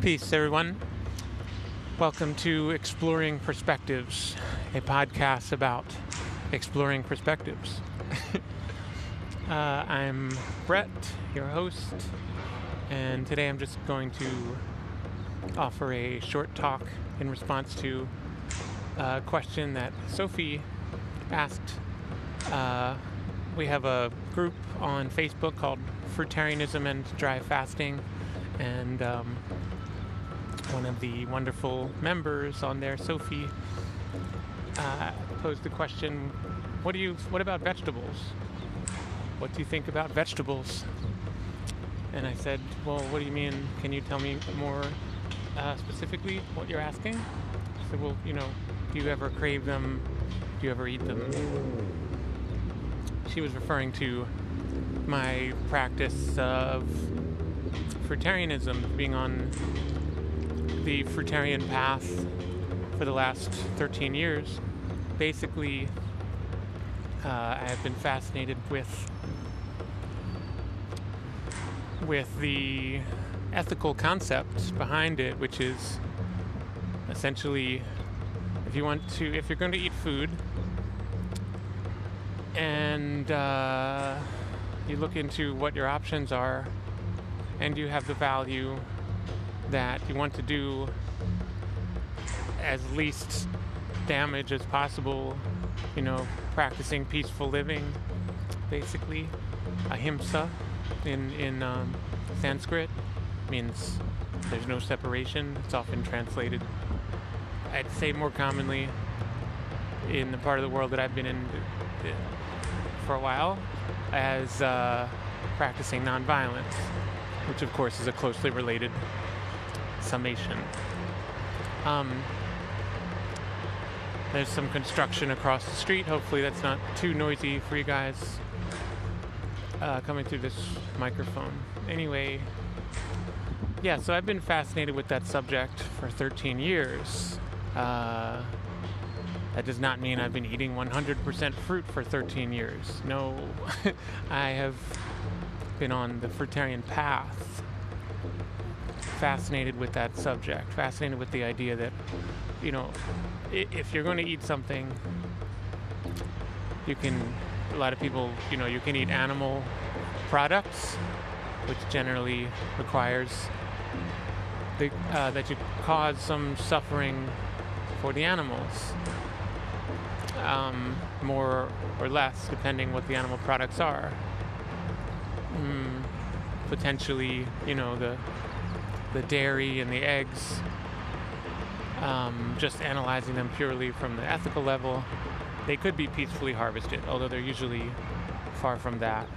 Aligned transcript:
Peace, 0.00 0.32
everyone. 0.32 0.76
Welcome 1.98 2.36
to 2.36 2.70
Exploring 2.70 3.40
Perspectives, 3.40 4.36
a 4.72 4.80
podcast 4.80 5.50
about 5.50 5.84
exploring 6.52 7.02
perspectives. 7.02 7.80
uh, 9.48 9.52
I'm 9.52 10.30
Brett, 10.68 10.88
your 11.34 11.46
host, 11.46 11.94
and 12.90 13.26
today 13.26 13.48
I'm 13.48 13.58
just 13.58 13.84
going 13.88 14.12
to 14.12 14.56
offer 15.56 15.92
a 15.92 16.20
short 16.20 16.54
talk 16.54 16.82
in 17.18 17.28
response 17.28 17.74
to 17.76 18.06
a 18.98 19.20
question 19.26 19.74
that 19.74 19.92
Sophie 20.06 20.62
asked. 21.32 21.74
Uh, 22.52 22.94
we 23.56 23.66
have 23.66 23.84
a 23.84 24.12
group 24.32 24.54
on 24.78 25.10
Facebook 25.10 25.56
called 25.56 25.80
Fruitarianism 26.16 26.86
and 26.88 27.04
Dry 27.16 27.40
Fasting, 27.40 27.98
and 28.60 29.02
um, 29.02 29.36
one 30.72 30.86
of 30.86 31.00
the 31.00 31.26
wonderful 31.26 31.90
members 32.00 32.62
on 32.62 32.80
there, 32.80 32.96
Sophie, 32.96 33.48
uh, 34.78 35.12
posed 35.42 35.62
the 35.62 35.68
question: 35.68 36.30
"What 36.82 36.92
do 36.92 36.98
you? 36.98 37.14
What 37.30 37.40
about 37.40 37.60
vegetables? 37.60 38.16
What 39.38 39.52
do 39.52 39.58
you 39.60 39.64
think 39.64 39.88
about 39.88 40.10
vegetables?" 40.10 40.84
And 42.12 42.26
I 42.26 42.34
said, 42.34 42.60
"Well, 42.84 43.00
what 43.10 43.20
do 43.20 43.24
you 43.24 43.32
mean? 43.32 43.54
Can 43.80 43.92
you 43.92 44.00
tell 44.00 44.18
me 44.18 44.38
more 44.56 44.84
uh, 45.56 45.76
specifically 45.76 46.40
what 46.54 46.68
you're 46.68 46.80
asking?" 46.80 47.16
I 47.16 47.90
said, 47.90 48.00
"Well, 48.00 48.16
you 48.24 48.32
know, 48.32 48.46
do 48.92 48.98
you 48.98 49.08
ever 49.08 49.30
crave 49.30 49.64
them? 49.64 50.00
Do 50.60 50.66
you 50.66 50.70
ever 50.70 50.86
eat 50.86 51.04
them?" 51.06 51.20
She 53.32 53.40
was 53.40 53.52
referring 53.52 53.92
to 53.92 54.26
my 55.06 55.52
practice 55.70 56.36
of 56.38 56.84
fruitarianism, 58.08 58.96
being 58.96 59.14
on 59.14 59.50
the 60.88 61.04
fruitarian 61.04 61.68
path 61.68 62.24
for 62.96 63.04
the 63.04 63.12
last 63.12 63.50
13 63.76 64.14
years. 64.14 64.58
Basically, 65.18 65.86
uh, 67.26 67.28
I 67.28 67.66
have 67.66 67.82
been 67.82 67.94
fascinated 67.96 68.56
with 68.70 69.10
with 72.06 72.40
the 72.40 73.00
ethical 73.52 73.92
concept 73.92 74.78
behind 74.78 75.20
it, 75.20 75.38
which 75.38 75.60
is 75.60 75.98
essentially 77.10 77.82
if 78.66 78.74
you 78.74 78.82
want 78.82 79.06
to, 79.10 79.36
if 79.36 79.50
you're 79.50 79.56
going 79.56 79.72
to 79.72 79.78
eat 79.78 79.92
food 79.92 80.30
and 82.56 83.30
uh, 83.30 84.16
you 84.88 84.96
look 84.96 85.16
into 85.16 85.54
what 85.56 85.76
your 85.76 85.86
options 85.86 86.32
are 86.32 86.66
and 87.60 87.76
you 87.76 87.88
have 87.88 88.06
the 88.06 88.14
value 88.14 88.78
that 89.70 90.00
you 90.08 90.14
want 90.14 90.34
to 90.34 90.42
do 90.42 90.88
as 92.62 92.80
least 92.92 93.48
damage 94.06 94.52
as 94.52 94.62
possible, 94.62 95.36
you 95.94 96.02
know, 96.02 96.26
practicing 96.54 97.04
peaceful 97.04 97.48
living, 97.48 97.92
basically. 98.70 99.28
Ahimsa 99.90 100.48
in, 101.04 101.30
in 101.32 101.62
um, 101.62 101.94
Sanskrit 102.40 102.90
means 103.50 103.98
there's 104.50 104.66
no 104.66 104.78
separation. 104.78 105.56
It's 105.64 105.74
often 105.74 106.02
translated, 106.02 106.62
I'd 107.72 107.90
say 107.92 108.12
more 108.12 108.30
commonly, 108.30 108.88
in 110.10 110.32
the 110.32 110.38
part 110.38 110.58
of 110.58 110.62
the 110.62 110.74
world 110.74 110.90
that 110.92 111.00
I've 111.00 111.14
been 111.14 111.26
in 111.26 111.44
for 113.06 113.14
a 113.14 113.20
while, 113.20 113.58
as 114.12 114.62
uh, 114.62 115.08
practicing 115.56 116.02
nonviolence, 116.02 116.74
which 117.46 117.62
of 117.62 117.72
course 117.72 118.00
is 118.00 118.06
a 118.06 118.12
closely 118.12 118.50
related 118.50 118.90
summation. 120.08 120.58
Um, 121.84 122.10
there's 124.32 124.48
some 124.48 124.68
construction 124.70 125.30
across 125.30 125.64
the 125.64 125.74
street. 125.76 126.06
Hopefully, 126.06 126.42
that's 126.42 126.62
not 126.62 126.78
too 126.96 127.14
noisy 127.14 127.60
for 127.60 127.76
you 127.76 127.84
guys 127.84 128.38
uh, 129.80 130.00
coming 130.00 130.24
through 130.24 130.38
this 130.38 130.54
microphone. 130.98 131.52
Anyway, 131.88 132.40
yeah, 133.82 133.98
so 133.98 134.14
I've 134.14 134.26
been 134.26 134.40
fascinated 134.40 134.94
with 134.94 135.08
that 135.08 135.26
subject 135.26 135.80
for 135.80 136.08
13 136.08 136.58
years. 136.58 137.38
Uh, 137.76 138.42
that 139.54 139.64
does 139.64 139.78
not 139.78 140.00
mean 140.00 140.20
I've 140.20 140.32
been 140.32 140.46
eating 140.46 140.74
100% 140.74 141.54
fruit 141.54 141.86
for 141.86 142.04
13 142.04 142.52
years. 142.52 143.02
No, 143.06 143.36
I 144.30 144.50
have 144.50 144.74
been 145.78 145.92
on 145.92 146.20
the 146.20 146.28
fruitarian 146.28 146.84
path 146.86 147.62
fascinated 149.00 149.78
with 149.78 149.92
that 149.92 150.16
subject, 150.16 150.72
fascinated 150.72 151.18
with 151.18 151.30
the 151.30 151.44
idea 151.44 151.76
that, 151.76 151.92
you 152.62 152.72
know, 152.72 152.90
if 153.52 153.92
you're 153.92 154.04
going 154.04 154.18
to 154.18 154.26
eat 154.26 154.42
something, 154.42 154.90
you 156.86 156.94
can, 156.94 157.20
a 157.72 157.76
lot 157.76 157.92
of 157.92 158.00
people, 158.00 158.30
you 158.50 158.56
know, 158.56 158.66
you 158.66 158.80
can 158.80 158.96
eat 158.96 159.10
animal 159.10 159.62
products, 160.28 160.94
which 161.66 161.78
generally 161.90 162.48
requires 162.78 163.30
the, 164.78 164.90
uh, 165.12 165.30
that 165.30 165.50
you 165.50 165.56
cause 165.82 166.18
some 166.18 166.56
suffering 166.56 167.28
for 168.00 168.12
the 168.12 168.24
animals. 168.24 168.92
Um, 170.44 170.94
more 171.22 171.68
or 172.00 172.08
less, 172.08 172.48
depending 172.48 172.92
what 172.92 173.06
the 173.08 173.16
animal 173.16 173.38
products 173.38 173.80
are. 173.80 174.12
Mm, 175.56 176.02
potentially, 176.68 177.44
you 177.66 177.74
know, 177.74 177.96
the 177.96 178.16
the 179.12 179.22
dairy 179.22 179.80
and 179.80 179.92
the 179.92 180.02
eggs, 180.02 180.60
um, 182.00 182.56
just 182.58 182.80
analyzing 182.82 183.34
them 183.34 183.50
purely 183.56 183.90
from 183.90 184.16
the 184.16 184.22
ethical 184.22 184.62
level, 184.62 185.04
they 185.66 185.76
could 185.76 185.96
be 185.96 186.06
peacefully 186.08 186.52
harvested, 186.52 187.00
although 187.08 187.28
they're 187.28 187.40
usually 187.40 187.90
far 188.60 188.76
from 188.76 188.98
that. 189.00 189.28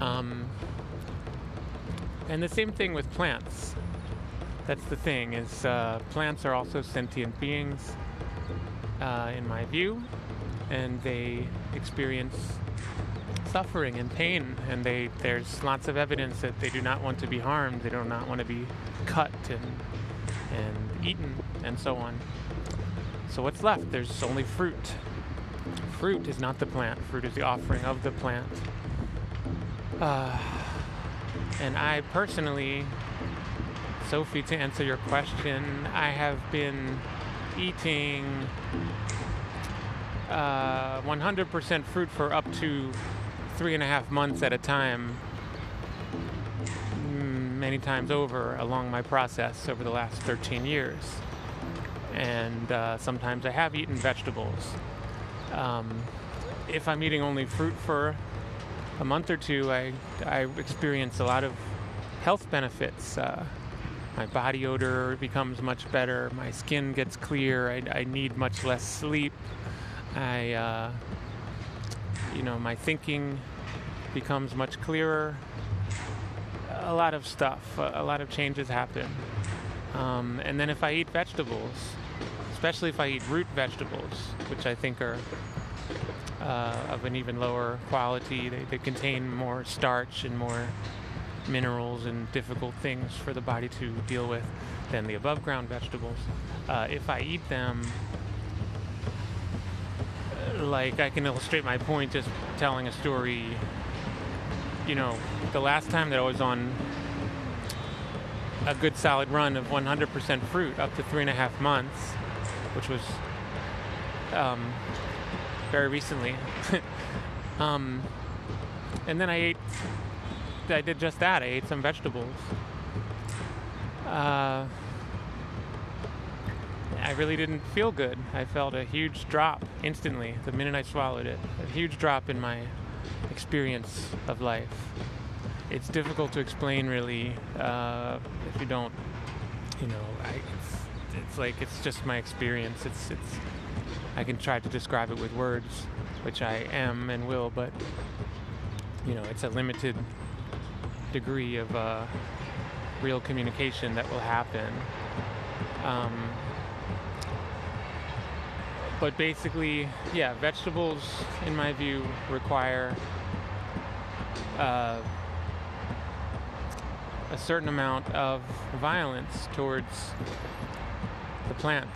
Um, 0.00 0.46
and 2.28 2.42
the 2.42 2.48
same 2.48 2.72
thing 2.72 2.92
with 2.92 3.10
plants. 3.12 3.74
That's 4.66 4.84
the 4.86 4.96
thing 4.96 5.34
is 5.34 5.64
uh, 5.64 6.00
plants 6.10 6.44
are 6.44 6.54
also 6.54 6.82
sentient 6.82 7.38
beings, 7.38 7.92
uh, 9.00 9.32
in 9.36 9.46
my 9.46 9.64
view, 9.66 10.02
and 10.70 11.00
they 11.02 11.46
experience 11.74 12.36
suffering 13.56 13.98
and 13.98 14.10
pain, 14.14 14.54
and 14.68 14.84
they 14.84 15.08
there's 15.22 15.64
lots 15.64 15.88
of 15.88 15.96
evidence 15.96 16.42
that 16.42 16.60
they 16.60 16.68
do 16.68 16.82
not 16.82 17.00
want 17.00 17.18
to 17.18 17.26
be 17.26 17.38
harmed. 17.38 17.80
They 17.80 17.88
do 17.88 18.04
not 18.04 18.28
want 18.28 18.38
to 18.40 18.44
be 18.44 18.66
cut 19.06 19.32
and 19.48 19.66
and 20.52 21.06
eaten 21.06 21.34
and 21.64 21.78
so 21.78 21.96
on. 21.96 22.18
So 23.30 23.42
what's 23.42 23.62
left? 23.62 23.90
There's 23.90 24.22
only 24.22 24.42
fruit. 24.42 24.92
Fruit 25.98 26.28
is 26.28 26.38
not 26.38 26.58
the 26.58 26.66
plant. 26.66 27.00
Fruit 27.04 27.24
is 27.24 27.32
the 27.32 27.40
offering 27.40 27.82
of 27.86 28.02
the 28.02 28.10
plant. 28.10 28.46
Uh, 30.02 30.38
and 31.58 31.78
I 31.78 32.02
personally, 32.12 32.84
Sophie, 34.10 34.42
to 34.42 34.54
answer 34.54 34.84
your 34.84 34.98
question, 34.98 35.86
I 35.94 36.10
have 36.10 36.38
been 36.52 36.98
eating 37.58 38.26
uh, 40.28 41.00
100% 41.00 41.84
fruit 41.84 42.10
for 42.10 42.34
up 42.34 42.52
to 42.56 42.92
three 43.56 43.72
and 43.72 43.82
a 43.82 43.86
half 43.86 44.10
months 44.10 44.42
at 44.42 44.52
a 44.52 44.58
time, 44.58 45.16
mm, 47.08 47.56
many 47.56 47.78
times 47.78 48.10
over 48.10 48.54
along 48.56 48.90
my 48.90 49.00
process 49.00 49.68
over 49.68 49.82
the 49.82 49.90
last 49.90 50.20
13 50.22 50.66
years. 50.66 51.02
And 52.14 52.70
uh, 52.70 52.98
sometimes 52.98 53.46
I 53.46 53.50
have 53.50 53.74
eaten 53.74 53.94
vegetables. 53.94 54.72
Um, 55.52 56.02
if 56.68 56.86
I'm 56.86 57.02
eating 57.02 57.22
only 57.22 57.46
fruit 57.46 57.74
for 57.84 58.14
a 59.00 59.04
month 59.04 59.30
or 59.30 59.36
two, 59.36 59.72
I, 59.72 59.92
I 60.24 60.46
experience 60.58 61.20
a 61.20 61.24
lot 61.24 61.42
of 61.42 61.52
health 62.22 62.50
benefits. 62.50 63.16
Uh, 63.16 63.44
my 64.16 64.26
body 64.26 64.66
odor 64.66 65.16
becomes 65.16 65.62
much 65.62 65.90
better. 65.92 66.30
My 66.34 66.50
skin 66.50 66.92
gets 66.92 67.16
clear. 67.16 67.70
I, 67.70 68.00
I 68.00 68.04
need 68.04 68.36
much 68.36 68.64
less 68.64 68.82
sleep. 68.82 69.32
I 70.14 70.52
uh, 70.52 70.90
you 72.36 72.42
know, 72.42 72.58
my 72.58 72.74
thinking 72.74 73.40
becomes 74.12 74.54
much 74.54 74.80
clearer. 74.82 75.36
A 76.80 76.94
lot 76.94 77.14
of 77.14 77.26
stuff, 77.26 77.78
a, 77.78 78.02
lot 78.02 78.20
of 78.20 78.28
changes 78.30 78.68
happen. 78.68 79.08
Um, 79.94 80.40
and 80.44 80.60
then 80.60 80.68
if 80.68 80.84
I 80.84 80.92
eat 80.92 81.10
vegetables, 81.10 81.72
especially 82.52 82.90
if 82.90 83.00
I 83.00 83.08
eat 83.08 83.22
root 83.28 83.46
vegetables, 83.54 84.12
which 84.48 84.66
I 84.66 84.74
think 84.74 85.00
are 85.00 85.18
uh, 86.40 86.76
of 86.90 87.04
an 87.04 87.16
even 87.16 87.40
lower 87.40 87.78
quality, 87.88 88.48
they, 88.48 88.64
they 88.70 88.78
contain 88.78 89.34
more 89.34 89.64
starch 89.64 90.24
and 90.24 90.38
more 90.38 90.68
minerals 91.48 92.04
and 92.04 92.30
difficult 92.32 92.74
things 92.82 93.12
for 93.16 93.32
the 93.32 93.40
body 93.40 93.68
to 93.68 93.90
deal 94.06 94.28
with 94.28 94.44
than 94.90 95.06
the 95.06 95.14
above 95.14 95.42
ground 95.42 95.68
vegetables. 95.68 96.18
Uh, 96.68 96.86
if 96.90 97.08
I 97.08 97.20
eat 97.20 97.48
them, 97.48 97.82
like 100.66 101.00
I 101.00 101.10
can 101.10 101.24
illustrate 101.26 101.64
my 101.64 101.78
point 101.78 102.12
just 102.12 102.28
telling 102.58 102.86
a 102.86 102.92
story. 102.92 103.44
You 104.86 104.94
know, 104.94 105.16
the 105.52 105.60
last 105.60 105.90
time 105.90 106.10
that 106.10 106.18
I 106.18 106.22
was 106.22 106.40
on 106.40 106.72
a 108.66 108.74
good 108.74 108.96
solid 108.96 109.30
run 109.30 109.56
of 109.56 109.66
100% 109.66 110.42
fruit 110.46 110.78
up 110.78 110.94
to 110.96 111.02
three 111.04 111.20
and 111.20 111.30
a 111.30 111.34
half 111.34 111.60
months, 111.60 112.12
which 112.74 112.88
was 112.88 113.00
um, 114.32 114.72
very 115.70 115.88
recently. 115.88 116.34
um, 117.58 118.02
and 119.06 119.20
then 119.20 119.30
I 119.30 119.36
ate, 119.36 119.56
I 120.68 120.80
did 120.80 120.98
just 120.98 121.20
that. 121.20 121.42
I 121.42 121.46
ate 121.46 121.68
some 121.68 121.80
vegetables. 121.80 122.34
Uh, 124.06 124.66
I 127.06 127.12
really 127.12 127.36
didn't 127.36 127.60
feel 127.72 127.92
good. 127.92 128.18
I 128.34 128.44
felt 128.44 128.74
a 128.74 128.82
huge 128.82 129.28
drop 129.28 129.64
instantly 129.84 130.34
the 130.44 130.50
minute 130.50 130.74
I 130.74 130.82
swallowed 130.82 131.26
it. 131.26 131.38
A 131.62 131.70
huge 131.70 131.98
drop 131.98 132.28
in 132.28 132.40
my 132.40 132.62
experience 133.30 134.08
of 134.26 134.40
life. 134.40 134.68
It's 135.70 135.88
difficult 135.88 136.32
to 136.32 136.40
explain, 136.40 136.88
really, 136.88 137.32
uh, 137.60 138.18
if 138.52 138.60
you 138.60 138.66
don't, 138.66 138.92
you 139.80 139.86
know. 139.86 140.04
I, 140.24 140.30
it's, 140.30 140.76
it's 141.16 141.38
like 141.38 141.62
it's 141.62 141.80
just 141.84 142.04
my 142.04 142.16
experience. 142.16 142.84
It's 142.84 143.12
it's. 143.12 143.36
I 144.16 144.24
can 144.24 144.36
try 144.36 144.58
to 144.58 144.68
describe 144.68 145.12
it 145.12 145.20
with 145.20 145.32
words, 145.34 145.84
which 146.22 146.42
I 146.42 146.66
am 146.72 147.08
and 147.08 147.28
will, 147.28 147.52
but 147.54 147.70
you 149.06 149.14
know, 149.14 149.22
it's 149.30 149.44
a 149.44 149.48
limited 149.48 149.94
degree 151.12 151.56
of 151.56 151.76
uh, 151.76 152.04
real 153.00 153.20
communication 153.20 153.94
that 153.94 154.10
will 154.10 154.18
happen. 154.18 154.72
Um, 155.84 156.30
but 159.00 159.16
basically, 159.18 159.88
yeah, 160.14 160.34
vegetables, 160.34 161.02
in 161.44 161.54
my 161.54 161.72
view, 161.72 162.02
require 162.30 162.94
uh, 164.58 164.98
a 167.30 167.38
certain 167.38 167.68
amount 167.68 168.08
of 168.14 168.40
violence 168.80 169.48
towards 169.52 170.12
the 171.48 171.54
plant. 171.54 171.90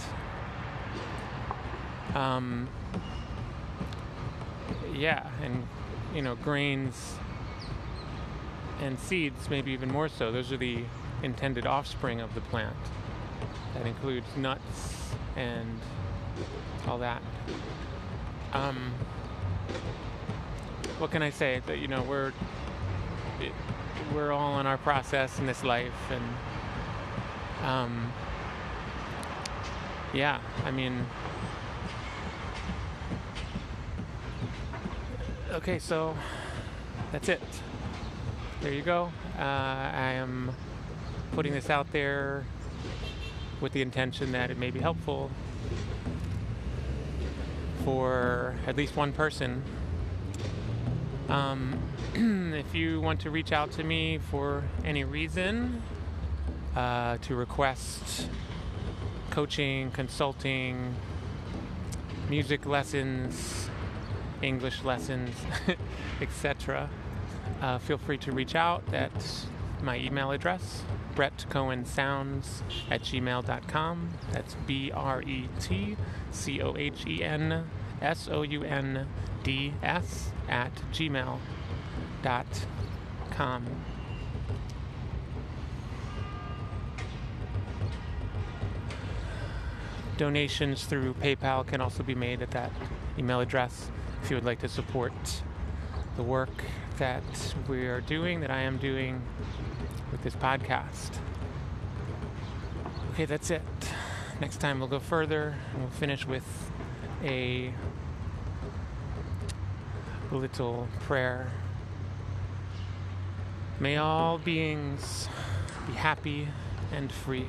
Um, 2.14 2.68
yeah, 4.94 5.28
and 5.42 5.66
you 6.14 6.22
know, 6.22 6.34
grains 6.34 7.14
and 8.80 8.98
seeds, 8.98 9.48
maybe 9.48 9.72
even 9.72 9.90
more 9.90 10.08
so. 10.08 10.32
Those 10.32 10.52
are 10.52 10.56
the 10.56 10.84
intended 11.22 11.66
offspring 11.66 12.20
of 12.20 12.34
the 12.34 12.40
plant. 12.40 12.76
That 13.74 13.86
includes 13.86 14.26
nuts 14.36 15.12
and 15.36 15.78
all 16.86 16.98
that. 16.98 17.22
Um, 18.52 18.92
what 20.98 21.10
can 21.10 21.22
I 21.22 21.30
say? 21.30 21.62
That 21.66 21.78
you 21.78 21.88
know 21.88 22.02
we're 22.02 22.32
it, 23.40 23.52
we're 24.14 24.32
all 24.32 24.58
in 24.60 24.66
our 24.66 24.78
process 24.78 25.38
in 25.38 25.46
this 25.46 25.62
life, 25.64 25.92
and 26.10 27.66
um, 27.66 28.12
yeah, 30.12 30.40
I 30.64 30.70
mean. 30.70 31.06
Okay, 35.52 35.78
so 35.78 36.16
that's 37.10 37.28
it. 37.28 37.42
There 38.60 38.72
you 38.72 38.82
go. 38.82 39.10
Uh, 39.36 39.42
I 39.42 40.12
am 40.12 40.52
putting 41.32 41.52
this 41.52 41.70
out 41.70 41.90
there 41.92 42.44
with 43.60 43.72
the 43.72 43.82
intention 43.82 44.32
that 44.32 44.50
it 44.50 44.58
may 44.58 44.70
be 44.70 44.80
helpful 44.80 45.30
for 47.84 48.54
at 48.66 48.76
least 48.76 48.96
one 48.96 49.12
person. 49.12 49.62
Um, 51.28 51.78
if 52.54 52.74
you 52.74 53.00
want 53.00 53.20
to 53.20 53.30
reach 53.30 53.52
out 53.52 53.70
to 53.72 53.84
me 53.84 54.18
for 54.30 54.64
any 54.84 55.04
reason, 55.04 55.82
uh, 56.74 57.18
to 57.18 57.34
request 57.34 58.28
coaching, 59.30 59.90
consulting, 59.92 60.94
music 62.28 62.66
lessons, 62.66 63.68
English 64.42 64.82
lessons, 64.84 65.34
etc., 66.20 66.88
uh, 67.60 67.78
feel 67.78 67.98
free 67.98 68.18
to 68.18 68.32
reach 68.32 68.54
out 68.54 68.82
at 68.92 69.12
my 69.82 69.96
email 69.98 70.30
address, 70.30 70.82
Brett 71.20 71.44
Cohen 71.50 71.84
Sounds 71.84 72.62
at 72.90 73.02
gmail.com. 73.02 74.08
That's 74.32 74.54
B 74.66 74.90
R 74.90 75.20
E 75.20 75.50
T 75.60 75.98
C 76.30 76.62
O 76.62 76.74
H 76.78 77.04
E 77.06 77.22
N 77.22 77.66
S 78.00 78.26
O 78.32 78.40
U 78.40 78.62
N 78.62 79.06
D 79.42 79.74
S 79.82 80.32
at 80.48 80.72
gmail.com. 80.94 81.36
Donations 90.16 90.86
through 90.86 91.12
PayPal 91.12 91.66
can 91.66 91.82
also 91.82 92.02
be 92.02 92.14
made 92.14 92.40
at 92.40 92.52
that 92.52 92.72
email 93.18 93.40
address 93.40 93.90
if 94.22 94.30
you 94.30 94.36
would 94.36 94.46
like 94.46 94.60
to 94.60 94.68
support 94.68 95.12
the 96.16 96.22
work 96.22 96.64
that 96.96 97.22
we 97.68 97.86
are 97.88 98.00
doing, 98.00 98.40
that 98.40 98.50
I 98.50 98.62
am 98.62 98.78
doing 98.78 99.20
with 100.10 100.22
this 100.22 100.34
podcast. 100.34 101.18
Okay, 103.12 103.24
that's 103.24 103.50
it. 103.50 103.62
Next 104.40 104.58
time 104.58 104.78
we'll 104.78 104.88
go 104.88 104.98
further 104.98 105.54
and 105.72 105.82
we'll 105.82 105.90
finish 105.90 106.26
with 106.26 106.70
a 107.22 107.74
little 110.30 110.88
prayer. 111.00 111.50
May 113.78 113.96
all 113.96 114.38
beings 114.38 115.28
be 115.86 115.92
happy 115.94 116.48
and 116.92 117.10
free. 117.10 117.46